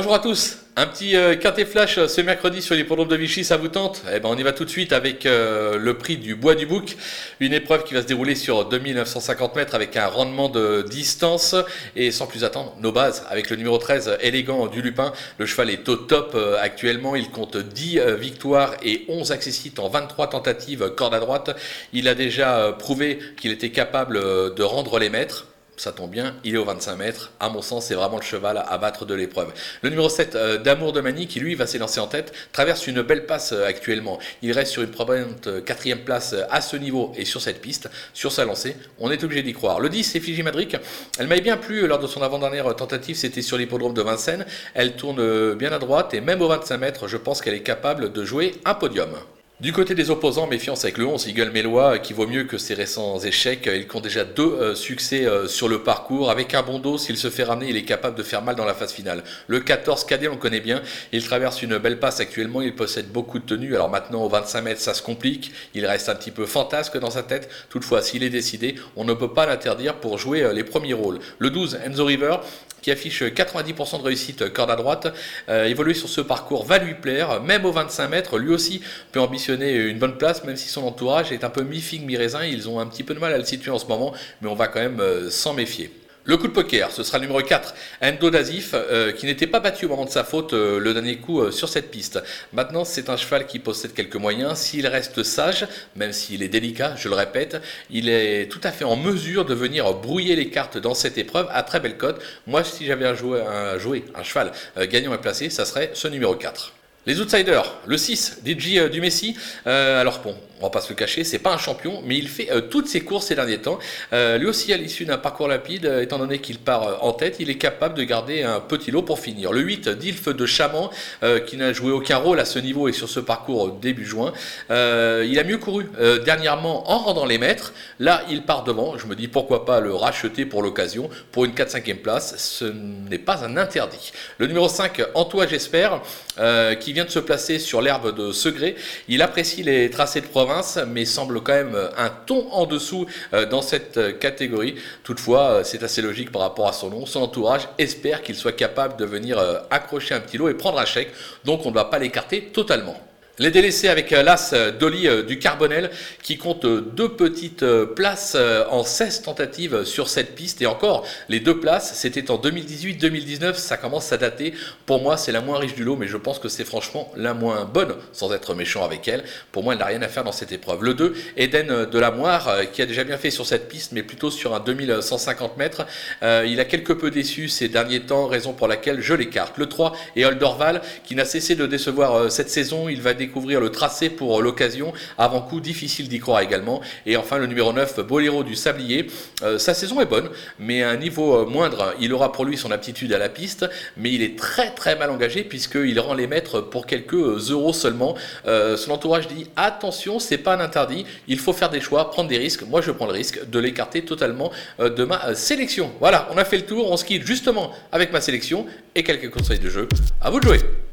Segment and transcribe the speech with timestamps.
[0.00, 0.56] Bonjour à tous.
[0.76, 4.00] Un petit euh, quintet flash euh, ce mercredi sur l'hippodrome de Vichy, ça vous tente?
[4.10, 6.64] Eh ben on y va tout de suite avec euh, le prix du bois du
[6.64, 6.96] bouc,
[7.38, 11.54] une épreuve qui va se dérouler sur 2950 mètres avec un rendement de distance
[11.96, 15.12] et sans plus attendre, nos bases avec le numéro 13 élégant du Lupin.
[15.36, 20.30] Le cheval est au top actuellement, il compte 10 victoires et 11 accessites en 23
[20.30, 21.54] tentatives corde à droite.
[21.92, 24.18] Il a déjà prouvé qu'il était capable
[24.54, 25.46] de rendre les maîtres
[25.80, 27.32] ça tombe bien, il est au 25 mètres.
[27.40, 29.50] À mon sens, c'est vraiment le cheval à battre de l'épreuve.
[29.80, 33.00] Le numéro 7 euh, d'Amour de Mani, qui lui va s'élancer en tête, traverse une
[33.00, 34.18] belle passe euh, actuellement.
[34.42, 37.88] Il reste sur une probante euh, quatrième place à ce niveau et sur cette piste.
[38.12, 39.80] Sur sa lancée, on est obligé d'y croire.
[39.80, 40.76] Le 10, c'est Fiji Madric.
[41.18, 44.44] Elle m'a bien plu lors de son avant-dernière tentative, c'était sur l'hippodrome de Vincennes.
[44.74, 48.12] Elle tourne bien à droite et même au 25 mètres, je pense qu'elle est capable
[48.12, 49.16] de jouer un podium.
[49.60, 52.72] Du côté des opposants, méfiance avec le 11, Eagle Mélois, qui vaut mieux que ses
[52.72, 53.68] récents échecs.
[53.70, 56.30] Il compte déjà deux euh, succès euh, sur le parcours.
[56.30, 58.64] Avec un bon dos, s'il se fait ramener, il est capable de faire mal dans
[58.64, 59.22] la phase finale.
[59.48, 60.80] Le 14 cadet, on le connaît bien.
[61.12, 62.62] Il traverse une belle passe actuellement.
[62.62, 63.74] Il possède beaucoup de tenue.
[63.74, 65.52] Alors maintenant, au 25 mètres, ça se complique.
[65.74, 67.50] Il reste un petit peu fantasque dans sa tête.
[67.68, 71.18] Toutefois, s'il est décidé, on ne peut pas l'interdire pour jouer euh, les premiers rôles.
[71.38, 72.36] Le 12, Enzo River,
[72.80, 75.14] qui affiche 90% de réussite corde à droite.
[75.48, 78.80] évoluer sur ce parcours va lui plaire, même au 25 mètres, lui aussi
[79.12, 82.44] peut ambitionner une bonne place, même si son entourage est un peu mi-figue, mi-raisin.
[82.44, 84.54] Ils ont un petit peu de mal à le situer en ce moment, mais on
[84.54, 85.92] va quand même euh, s'en méfier.
[86.24, 89.58] Le coup de poker, ce sera le numéro 4, Endo Dazif, euh, qui n'était pas
[89.58, 92.22] battu au moment de sa faute euh, le dernier coup sur cette piste.
[92.52, 94.58] Maintenant, c'est un cheval qui possède quelques moyens.
[94.58, 98.84] S'il reste sage, même s'il est délicat, je le répète, il est tout à fait
[98.84, 102.20] en mesure de venir brouiller les cartes dans cette épreuve à très belle cote.
[102.46, 103.76] Moi, si j'avais jouet, un,
[104.14, 104.52] un cheval
[104.88, 106.74] gagnant et placé, ça serait ce numéro 4.
[107.06, 109.36] Les outsiders, le 6, DJ euh, du Messi.
[109.66, 112.28] Euh, alors bon, on va pas se le cacher, c'est pas un champion, mais il
[112.28, 113.78] fait euh, toutes ses courses ces derniers temps.
[114.12, 117.58] lui aussi, à l'issue d'un parcours rapide, étant donné qu'il part en tête, il est
[117.58, 119.52] capable de garder un petit lot pour finir.
[119.52, 120.88] Le 8, Dilf de Chaman,
[121.46, 124.32] qui n'a joué aucun rôle à ce niveau et sur ce parcours début juin.
[124.70, 125.86] il a mieux couru
[126.24, 127.72] dernièrement en rendant les mètres.
[127.98, 128.98] Là, il part devant.
[128.98, 131.08] Je me dis pourquoi pas le racheter pour l'occasion.
[131.32, 134.12] Pour une 4-5e place, ce n'est pas un interdit.
[134.38, 136.00] Le numéro 5, Antoine, j'espère,
[136.80, 138.76] qui vient de se placer sur l'herbe de Segré.
[139.08, 140.49] Il apprécie les tracés de province,
[140.86, 144.76] mais semble quand même un ton en dessous euh, dans cette catégorie.
[145.04, 147.06] Toutefois, euh, c'est assez logique par rapport à son nom.
[147.06, 150.78] Son entourage espère qu'il soit capable de venir euh, accrocher un petit lot et prendre
[150.78, 151.10] un chèque.
[151.44, 152.96] Donc on ne va pas l'écarter totalement.
[153.40, 155.90] Les délaissés avec euh, l'As euh, Dolly euh, du Carbonel
[156.22, 157.64] qui compte deux petites
[157.96, 158.36] places
[158.70, 160.60] en 16 tentatives sur cette piste.
[160.60, 164.52] Et encore, les deux places, c'était en 2018-2019, ça commence à dater.
[164.84, 167.32] Pour moi, c'est la moins riche du lot, mais je pense que c'est franchement la
[167.32, 169.24] moins bonne, sans être méchant avec elle.
[169.52, 170.84] Pour moi, elle n'a rien à faire dans cette épreuve.
[170.84, 172.10] Le 2, Eden de la
[172.72, 175.86] qui a déjà bien fait sur cette piste, mais plutôt sur un 2150 mètres.
[176.22, 179.56] il a quelque peu déçu ces derniers temps, raison pour laquelle je l'écarte.
[179.56, 180.24] Le 3 et
[181.04, 182.88] qui n'a cessé de décevoir cette saison.
[182.90, 184.92] Il va découvrir le tracé pour l'occasion.
[185.16, 186.80] Avant coup, difficile d'y croire également.
[187.06, 189.06] Et enfin, le numéro 9, Boléro du Sablier.
[189.44, 191.94] Euh, sa saison est bonne, mais à un niveau euh, moindre.
[192.00, 195.10] Il aura pour lui son aptitude à la piste, mais il est très très mal
[195.10, 198.16] engagé puisqu'il rend les maîtres pour quelques euh, euros seulement.
[198.44, 201.06] son entourage dit attention, c'est pas un interdit.
[201.28, 202.62] Il faut faire des choix, prendre des risques.
[202.62, 205.92] Moi, je prends le risque de l'écarter totalement de ma sélection.
[206.00, 206.90] Voilà, on a fait le tour.
[206.90, 209.88] On se quitte justement avec ma sélection et quelques conseils de jeu.
[210.20, 210.89] À vous de jouer.